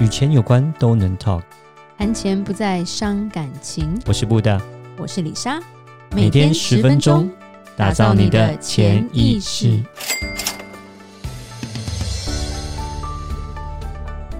[0.00, 1.42] 与钱有关都能 talk，
[1.96, 3.96] 谈钱不再伤感情。
[4.06, 4.60] 我是布大，
[4.98, 5.60] 我是李莎，
[6.10, 7.30] 每天十分钟，
[7.76, 9.80] 打造你的潜意识，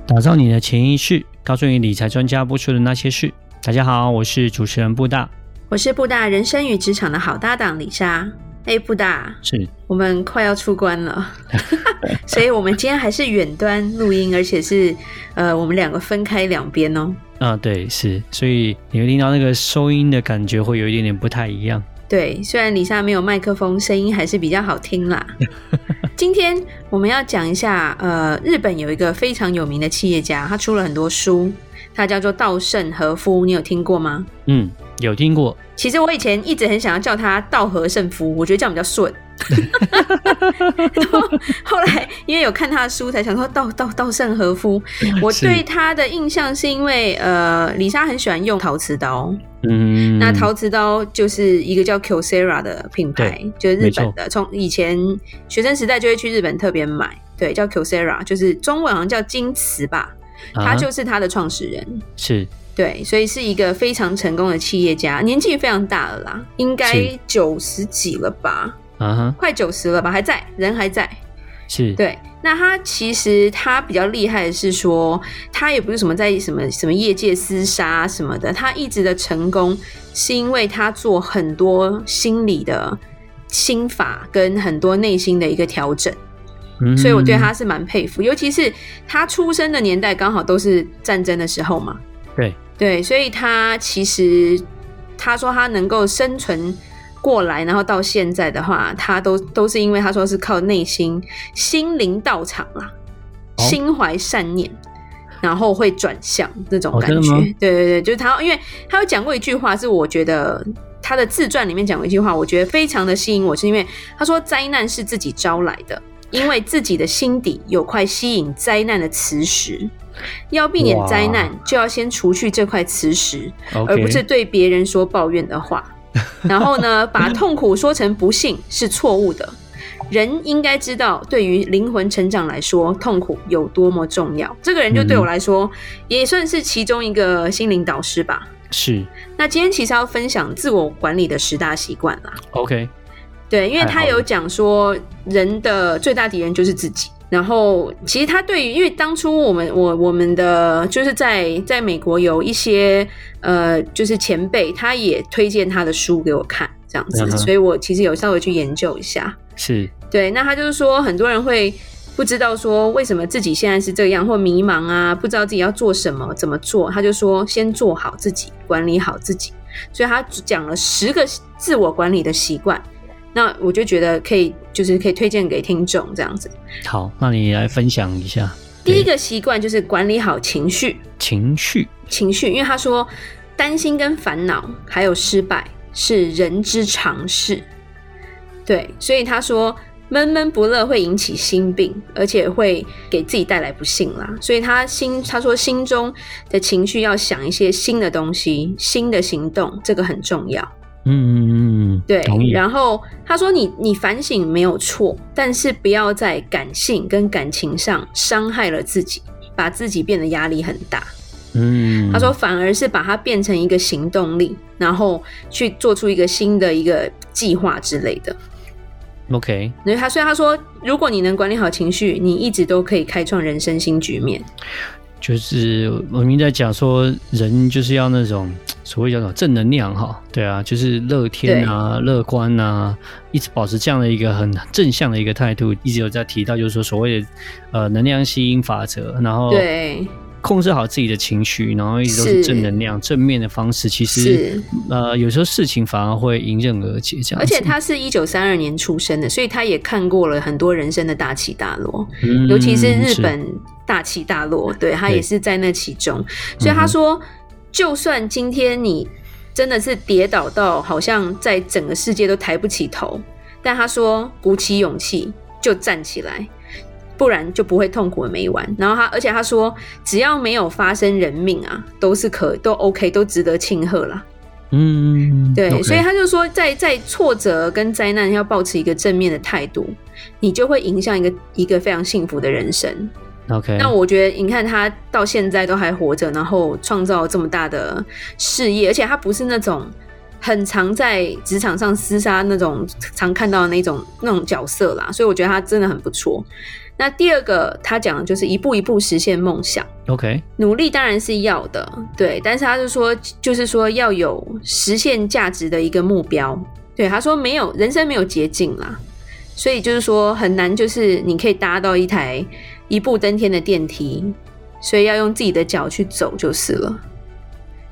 [0.09, 3.33] 打造你的潜意识，告诉你理财专家播出的那些事。
[3.63, 5.31] 大家好，我是主持人布大，
[5.69, 8.29] 我是布大人生与职场的好搭档李莎。
[8.65, 9.69] 哎，布大，是。
[9.87, 11.31] 我们快要出关了，
[12.27, 14.95] 所以我们今天还是远端录音，而且是
[15.35, 17.15] 呃，我们两个分开两边哦。
[17.39, 21.83] 啊，对，是，所以你会听到那个收音的感觉会有一点点不太一样。
[22.09, 25.27] 对，虽然李莎没有麦克风，声音还是比较好听啦。
[26.17, 26.57] 今天
[26.91, 31.53] 我们要讲一下，呃，日本有一个非常有名的企业家，他出了很多书，
[31.95, 34.25] 他叫做稻盛和夫，你有听过吗？
[34.47, 34.71] 嗯。
[35.01, 39.13] 有听过，其实我以前一直很想要叫他稻和盛夫，我觉得这样比较顺。
[41.11, 41.21] 后，
[41.65, 44.83] 后来因为有看他的书，才想说稻稻稻盛和夫。
[45.23, 49.35] 我对他的印象是因为呃，李莎很喜欢用陶瓷刀。
[49.63, 54.29] 嗯，那陶瓷刀就是一个叫 Kyocera 的品牌，就是日本的。
[54.29, 54.99] 从以前
[55.49, 60.15] 学生时代就会去日本特别买，对，叫 Kyocera，就是中文好像叫金瓷吧。
[60.53, 62.03] 他就是他的创始人。
[62.17, 62.47] 是。
[62.77, 68.77] 对，所以是一个非常成功的企业家，年纪非常大了啦，应该九十几了吧？
[69.39, 70.11] 快九十了吧？
[70.11, 71.09] 还在，人还在。
[71.69, 72.19] 是，对。
[72.43, 75.19] 那他其实他比较厉害的是说，
[75.51, 79.77] 他也不是什么在什么什么业界厮杀什么的，他一直的成功
[80.13, 82.99] 是因为他做很多心理的
[83.49, 86.13] 心法跟很多内心的一个调整。
[86.83, 88.71] 嗯，所以我对他是蛮佩服，尤其是
[89.09, 91.97] 他出生的年代刚好都是战争的时候嘛。
[92.37, 92.55] 对。
[92.77, 94.61] 对，所以他其实
[95.17, 96.77] 他说他能够生存
[97.25, 101.23] 过来，然后到现在的话，他都都是因为他说是靠内心
[101.55, 102.93] 心灵道场啦，
[103.57, 104.71] 哦、心怀善念，
[105.41, 107.33] 然后会转向那种感觉。
[107.33, 110.63] 哦、对对对，就是他，因为他有讲过一句话，是我觉得
[111.01, 113.87] 他的自传里面讲过一句话，我觉得非常的吸引我，是因为
[114.19, 119.89] 他说灾难是自己招来的， 因为自己的心底有块吸引灾难的磁石。
[120.51, 125.83] 要避免灾难，就要先除去这块磁石而不是对别人说抱怨的话。
[126.43, 129.49] 然后呢，把痛苦说成不幸是错误的。
[130.11, 134.55] 人应该知道，对于灵魂成长来说，痛苦有多么重要。
[134.63, 135.71] 这个人就对我来说，
[136.09, 138.47] 也算是其中一个心灵导师吧。
[138.71, 139.03] 是。
[139.37, 142.35] 那今天其实要分享自我管理的十大习惯啦。
[142.51, 142.89] OK。
[143.49, 147.11] 对，因为他有讲说，人的最大敌人就是自己。
[147.35, 153.05] 然后，其实他对于，因为当初我们我我们的就是在在美国有一些
[153.41, 159.37] 呃，就是前辈，他也推荐他的书给我看，这样子，所以我其实有稍微去研究一下。
[159.57, 161.75] 是，对，那他就是说，很多人会
[162.15, 169.53] 不知道说为什么自己现在是这样，或迷茫啊，不知道自己要做什么，怎么做，他就说先做好自己，管理好自己，
[169.93, 171.27] 所以他讲了十个
[171.59, 172.81] 自我管理的习惯。
[173.35, 176.51] 那我就觉得可以，就是可以推荐给听众这样子。
[176.87, 178.51] 好，那你来分享一下。
[178.85, 180.99] 第一个习惯就是管理好情绪。
[181.19, 183.07] 情绪，情绪，因为他说
[183.57, 187.63] 担心跟烦恼还有失败是人之常事。
[188.65, 189.75] 对，所以他说
[190.11, 194.33] 闷闷不乐会引起心病，而且会给自己带来不幸啦。
[194.41, 196.13] 所以他心，他说心中
[196.51, 200.73] 的情绪要想一些新的东西、新的行动，这个很重要。
[201.05, 202.25] 嗯嗯嗯，对。
[202.53, 209.23] 然后他说你：“你你反省没有错，但是不要在感性跟感情上伤害了自己，
[209.55, 211.03] 把自己变得压力很大。”
[211.57, 218.35] 嗯，他说反而是把它变成一个行动力，然后去做出一个新的一个计划之类的。
[219.31, 224.43] OK，所以他所以他说，如果你能管理好情绪，你一直都可以开创人生新局面。
[225.21, 228.53] 就是我们在讲说，人就是要那种
[228.85, 232.97] 所谓叫做正能量哈，对啊，就是乐天啊、乐观啊，
[233.33, 237.27] 一直保持这样的一个很正向的一个态度，一直有在提到，就是说所谓的
[237.71, 240.07] 呃能量吸引法则，然后对。
[240.45, 243.89] 控制好自己的情绪，然后一直都是正能量、正面的方式。
[243.89, 247.19] 其实，呃，有时候事情反而会迎刃而解。
[247.23, 253.43] 这样，而且他是一九三二年出生的，所以他也看过了很多人生的大起大落，嗯、尤其是日本
[253.87, 256.23] 大起大落，对，他也是在那其中。
[256.59, 257.19] 所以他说，
[257.73, 259.09] 就算今天你
[259.55, 263.19] 真的是跌倒到好像在整个世界都抬不起头，
[263.63, 265.33] 但他说，鼓起勇气
[265.63, 266.47] 就站起来。
[267.17, 268.77] 不然就不会痛苦的没完。
[268.79, 269.75] 然后他，而且他说，
[270.05, 274.25] 只要没有发生人命啊，都是可都 OK，都值得庆贺啦。
[274.77, 275.85] 嗯，对，okay.
[275.85, 279.89] 所以他就说在，在在挫折跟灾难要保持一个正面的态度，
[280.41, 283.09] 你就会迎向一个一个非常幸福的人生。
[283.51, 288.05] OK，那我觉得你看他到现在都还活着，然后创造这么大的
[288.37, 289.87] 事业，而且他不是那种
[290.41, 292.85] 很常在职场上厮杀那种
[293.15, 296.45] 常看到的那种那种角色啦，所以我觉得他真的很不错。
[296.97, 299.85] 那第二个他讲的就是一步一步实现梦想。
[300.07, 301.87] OK，努力当然是要的，
[302.17, 306.57] 对，但是他就说，就是说要有实现价值的一个目标。
[306.95, 308.97] 对，他说没有人生没有捷径啦，
[309.57, 312.45] 所以就是说很难，就是你可以搭到一台
[312.87, 314.25] 一步登天的电梯，
[314.81, 316.97] 所以要用自己的脚去走就是了。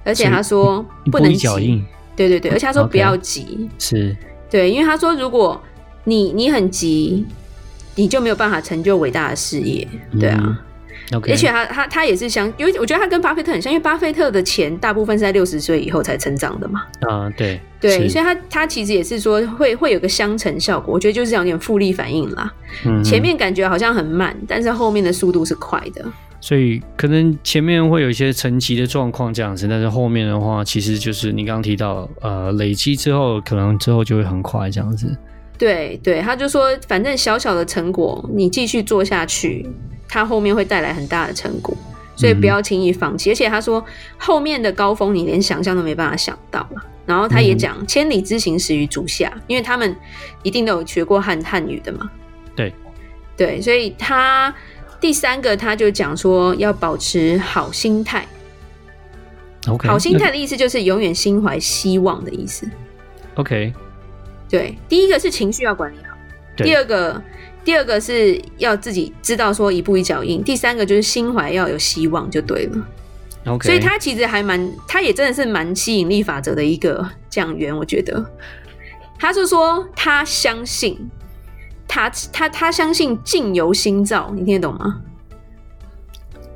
[0.05, 1.83] 而且他说不能急，
[2.15, 4.17] 对对对，而且他说不要急，是
[4.49, 5.61] 对，因为他说如果
[6.05, 7.27] 你你很急。
[7.95, 9.87] 你就没有办法成就伟大的事业，
[10.19, 10.41] 对啊。
[10.45, 10.57] 嗯
[11.19, 11.33] okay.
[11.33, 16.85] 而且他他他也是相，因为我觉得他跟巴菲特很像，因为巴菲特的钱大部分是在六十岁以后才成长的嘛。
[17.03, 22.51] 啊，对对，所以他他其实也是说会会有个相乘效果，我觉得就是有点复利反应啦。
[22.87, 26.05] 嗯，前面感觉好像很慢，但是后面的速度是快的。
[26.41, 35.15] 所以可能前面会有一些沉寂的状况这样子，但是后面的话，其实就是你刚刚提到，呃，累积之后，可能之后就会很快这样子。
[35.63, 39.65] 对对，他就说，反正小小的成果，你继续做下去，
[40.09, 41.73] 他后面会带来很大的成果，
[42.17, 43.31] 所以不要轻易放弃。
[43.31, 43.85] 嗯、而且他说，
[44.19, 46.83] 后面的高峰你连想象都没办法想到嘛。
[47.07, 49.95] 然后他也讲，嗯、千里之行始于足下，因为他们
[50.43, 52.11] 一定都有学过汉汉语的嘛。
[52.57, 52.75] 对
[53.37, 54.53] 对，所以他
[55.01, 58.27] 第三个他就讲说，要保持好心态。
[59.69, 62.69] OK，好心态的意思就是永远心怀希望的意思。
[63.37, 63.73] OK。
[64.53, 66.15] 对，第一个是情绪要管理好，
[66.59, 67.23] 第二个，
[67.65, 72.87] 第二个是要自己知道说一步一脚印，第三个就是心怀要有希望就对了。
[73.47, 78.23] OK，所以他其实还蛮，他也真的是蛮吸引力法则的一个讲员，我觉得。
[79.19, 81.11] 他是说他相信，
[81.89, 85.01] 他他他相信境由心造，你听得懂吗？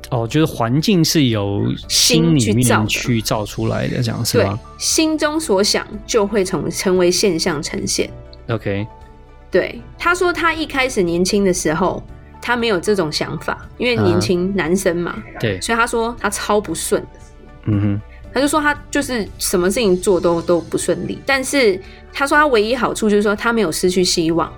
[0.09, 4.57] 哦，就是环境是由心里面去造出来的，这样是吗？
[4.77, 8.09] 心中所想就会成成为现象呈现。
[8.47, 8.87] OK，
[9.51, 12.01] 对，他说他一开始年轻的时候，
[12.41, 17.09] 他没有这种想法，因为年轻男生嘛，啊、对，所以他说他超不顺的。
[17.65, 18.01] 嗯哼，
[18.33, 21.77] 他就说他就是什么事情做都都不顺利，但是
[22.13, 24.49] 他说他唯一好处就是说他没有失去希望，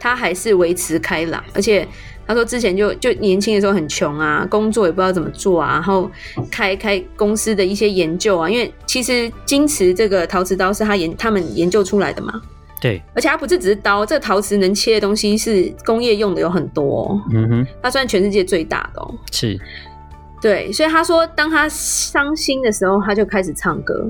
[0.00, 1.86] 他还是维持开朗，而且。
[2.26, 6.10] 他说之前就就年轻的时候很穷啊，工作也不知道怎么做啊，然后
[6.50, 12.40] 开开公司的一些研究啊，因为其实金瓷这个陶瓷刀是他研他们研究出来的嘛。
[12.80, 17.04] 对，而且它不是只是刀，这个陶瓷能切的东西是工业用的有很多。
[17.04, 19.14] 哦嗯哼，它算全世界最大的哦。
[19.32, 19.58] 是，
[20.42, 24.06] 对，所以他说当他伤心的时候，他就开始唱歌，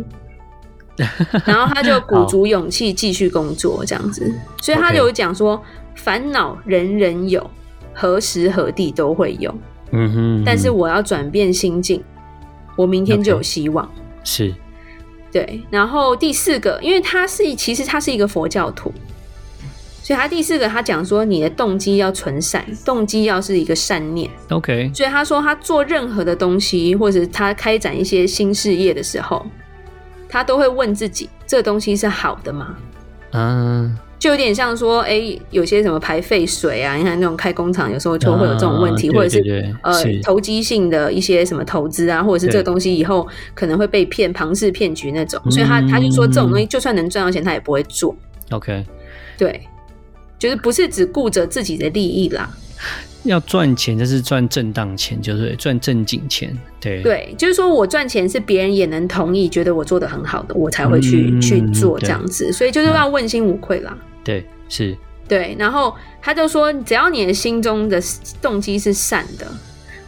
[1.46, 5.62] 然后他就鼓足勇气继续工作这样子，所以他就有讲说
[5.94, 7.48] 烦恼人人有。
[7.94, 9.50] 何时何地都会有，
[9.92, 12.02] 嗯哼，嗯哼，但是我要转变心境，
[12.76, 13.86] 我明天就有希望。
[13.86, 13.90] Okay.
[14.24, 14.54] 是，
[15.30, 15.62] 对。
[15.70, 18.92] 然后第四个，因为他是其实他是一个佛教徒，
[20.02, 24.30] 所以他第四个他讲说，你的动机要纯善，动机要是一个善念。
[24.50, 24.90] OK。
[24.92, 29.46] 所以他说他做任何的东西，或者他开展一些新事业的时候，
[30.28, 32.76] 他都会问自己，这个东西是好的吗？
[33.32, 33.96] 嗯。
[34.24, 48.16] 就有点像说，哎、欸，有些什么排废水啊，你看那种开工厂，有时候就会有这种问题，啊、或者是呃是投机性的一些什么投资啊，或者是这个东西以后可能会被骗，庞氏骗局那种，所以他他就说这种东西就算能赚到钱，他也不会做。
[48.48, 48.82] OK，
[49.36, 49.60] 对，
[50.38, 52.48] 就是不是只顾着自己的利益啦。
[53.24, 56.50] 要赚钱就是赚正当钱，就是赚正经钱。
[56.80, 62.50] 对对，就是说我赚钱是别人也能同意，觉得我做的很好的，我才会去、嗯、去做这样子。
[62.50, 63.94] 所以就是要问心无愧啦。
[64.24, 64.96] 对，是。
[65.28, 68.00] 对，然后他就说，只要你的心中的
[68.42, 69.46] 动机是善的，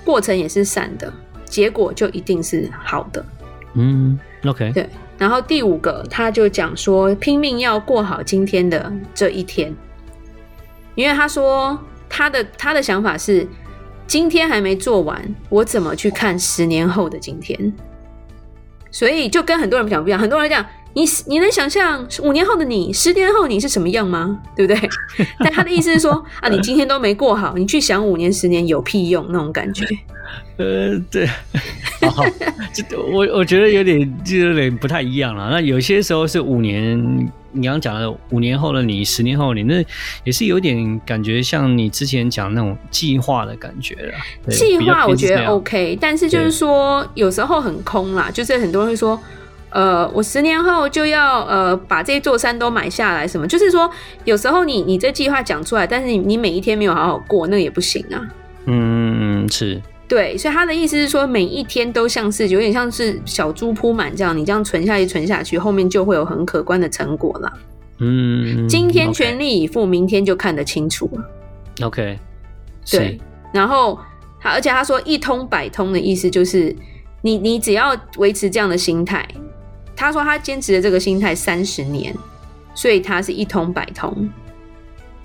[0.05, 1.13] 过程也是善的，
[1.45, 3.25] 结果就一定是好的。
[3.75, 4.73] 嗯，OK。
[4.73, 9.73] 对，然后第五个，他就讲说，拼命要过好今天的这一天，
[10.95, 11.79] 因为他说。
[12.09, 13.47] 他的他的想法是，
[14.07, 17.73] 今天还没做完，我怎么去看十年后的今天？
[18.93, 20.65] 所以就跟很多人讲不一样，很多人讲，
[20.97, 24.41] 你你能想象五年后的你，十年后你是什么样吗？
[24.57, 24.91] 对不对？
[25.41, 29.87] 但他的意思是说，啊，你今天都没过好，你去想五年、十年有屁用那种感觉。
[30.57, 31.29] 呃，对，
[33.13, 35.51] 我我觉得有点就有点不太一样了。
[35.51, 36.99] 那有些时候是五年，
[37.53, 39.85] 你刚刚讲的五年后的你，十年后的你，那
[40.25, 44.15] 也是有点感觉像你之前讲那种计划的感觉了。
[44.51, 49.21] 计划我觉得 OK，但是就是说有时候很空啦，就是很多人会说，
[49.77, 53.47] 呃，我十年后就要呃把这座山都买下来，什么？
[53.47, 53.91] 就是说
[54.25, 58.27] 有时候你你这计划讲出来，但是你你每一天没有好好过，那也不行啊。
[58.65, 59.47] 嗯。
[59.51, 59.79] 是。
[60.09, 67.53] 对，所以他的意思是说，每一天都像是有点像是小猪铺满这样，你这样存下去，存下去，后面就会有很可观的成果了。
[67.99, 71.87] 嗯，今天全力以赴.明天就看得清楚了。
[71.87, 72.19] OK，
[72.91, 73.19] 对，
[73.53, 73.99] 然后
[74.41, 76.75] 他而且他说一通百通的意思就是，
[77.21, 79.27] 你你只要维持这样的心态，
[79.97, 82.15] 他说他坚持的这个心态三十年，
[82.75, 84.31] 所以他是一通百通。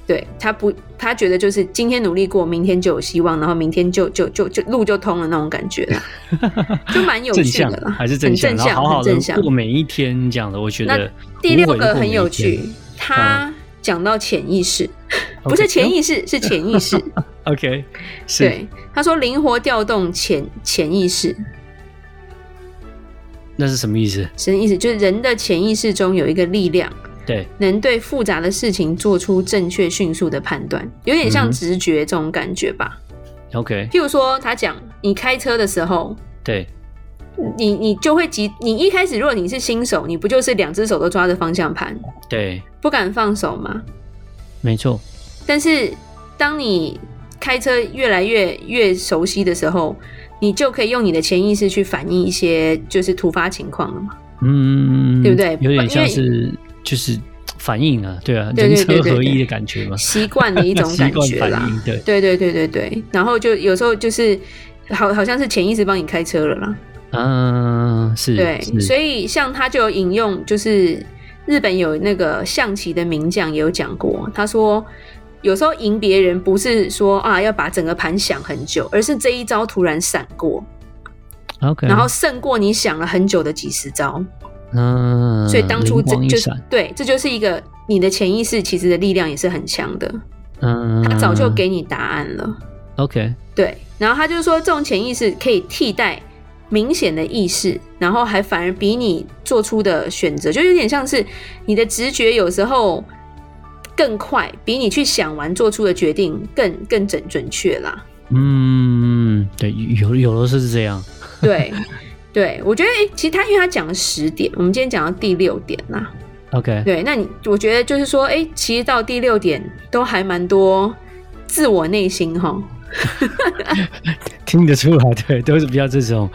[0.07, 6.01] 对，他不，他觉得就是今天努力过，明天就有希望，然后明天就就就就路就通了那种感觉了，
[6.93, 10.59] 就蛮有趣的了，还是正向，很正向，好好正向过每一天这样的。
[10.59, 12.59] 我觉得那第六个很有趣，
[12.97, 17.01] 他讲到潜意识，嗯、不是潜意识.是潜意识。
[17.45, 17.85] OK，
[18.37, 21.33] 对，他说灵活调动潜潜意识，
[23.61, 24.27] 那是什么意思？
[24.35, 24.75] 什么意思？
[24.75, 26.91] 就是人的潜意识中有一个力量。
[27.27, 32.97] 对，能对复杂的事情做出正确、迅速的判断，有点像直觉这种感觉吧。
[33.51, 36.65] 嗯、OK，譬如说，他讲你开车的时候，对，
[37.55, 38.51] 你你就会急。
[38.59, 41.95] 你一开始如果你是新手，你不就是两只手都抓着方向盘，
[42.27, 43.79] 对，不敢放手吗？
[44.61, 44.99] 没错。
[45.45, 45.93] 但是
[46.39, 46.99] 当你
[47.39, 49.95] 开车越来越越熟悉的时候，
[50.41, 54.09] 你就可以用你的潜意识去反映一些就是突发情况了嘛。
[54.41, 55.57] 嗯，对不对？
[55.61, 56.51] 有点像是。
[56.83, 57.15] 就是
[57.59, 61.69] 反应啊，对啊，人车合一的感觉嘛，习惯的一种 感觉啦。
[61.85, 63.03] 对，对对对对对。
[63.11, 64.37] 然后就有时候就是
[64.89, 66.75] 好，好像是潜意识帮你开车了啦。
[67.11, 68.35] 嗯，是。
[68.35, 71.05] 对，所以像他就有引用，就是
[71.45, 74.83] 日本有那个象棋的名将也有讲过，他说
[75.41, 80.63] 有时候赢别人不是说啊要把整个盘想很久，而是这一招突然闪过
[81.61, 84.23] ，OK，然后胜过你想了很久的几十招。
[84.73, 90.13] 嗯，所以当初这就是对，这就是一个你的潜意识其实的力量也是很强的。
[90.61, 92.57] 嗯，他早就给你答案了。
[92.95, 96.21] OK，对，然后他就说这种潜意识可以替代
[96.69, 101.25] 明显的意识，然后还反而比你做出的选择就有点像是
[101.65, 103.03] 你的直觉有时候
[104.01, 108.03] 更快，比你去想完做出的决定更更准准确啦。
[108.29, 111.03] 嗯，对，有有的是这样。
[111.39, 111.71] 对。
[112.33, 116.09] 对，我觉得，哎，其实他因为他讲了十点，我们今天讲到第六点啦。
[116.53, 120.95] OK，对，那你我觉得就是说，哎，其实到第六点都还蛮多
[121.45, 122.57] 自我内心哈，
[124.51, 126.29] 听得出来，对，都是比较这种，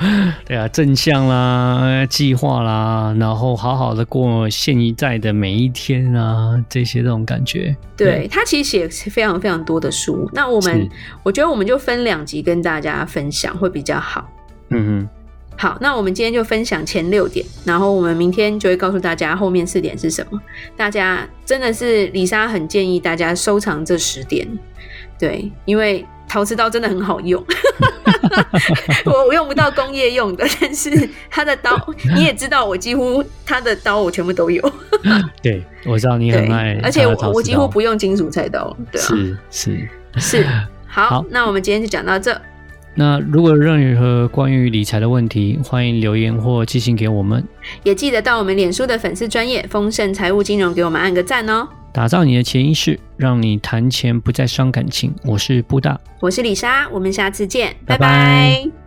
[0.46, 7.76] 对啊，正向啦，计划啦，然后好好的过现在的每一天啊，这些这种感觉。
[7.94, 10.88] 对，对他其实写非常非常多的书，那我们
[11.22, 14.26] 我觉得我们就分两集跟大家分享会比较好。
[14.70, 15.08] 嗯哼。
[15.58, 20.40] 好，那我们今天就分享前六点，然后我们明天就会告诉大家后面四点是什么。
[20.74, 24.46] 大家真的是李莎很建议大家收藏这十点，
[25.18, 26.04] 对，因为
[26.36, 27.42] 陶瓷刀真的很好用，
[29.26, 31.74] 我用不到工业用的，但是它的刀
[32.14, 34.62] 你也知道，我几乎它的刀我全部都有。
[35.42, 39.88] 对，我知道你很爱，而且我我几乎不用金属菜刀，对啊，是是。
[40.18, 40.46] 是，
[40.86, 42.38] 好，好，那我们今天就讲到这。
[42.98, 47.46] 那如果有任何关于理财的问题，欢迎留言或寄信给我们，
[47.82, 51.68] 也记得到我们脸书的粉丝专业丰盛财务金融给我们按个赞哦。
[51.92, 55.14] 打造你的潜意识，让你谈钱不再伤感情。
[55.24, 57.98] 我是布大，我是李莎，我们下次见，拜拜。
[57.98, 58.85] 拜拜。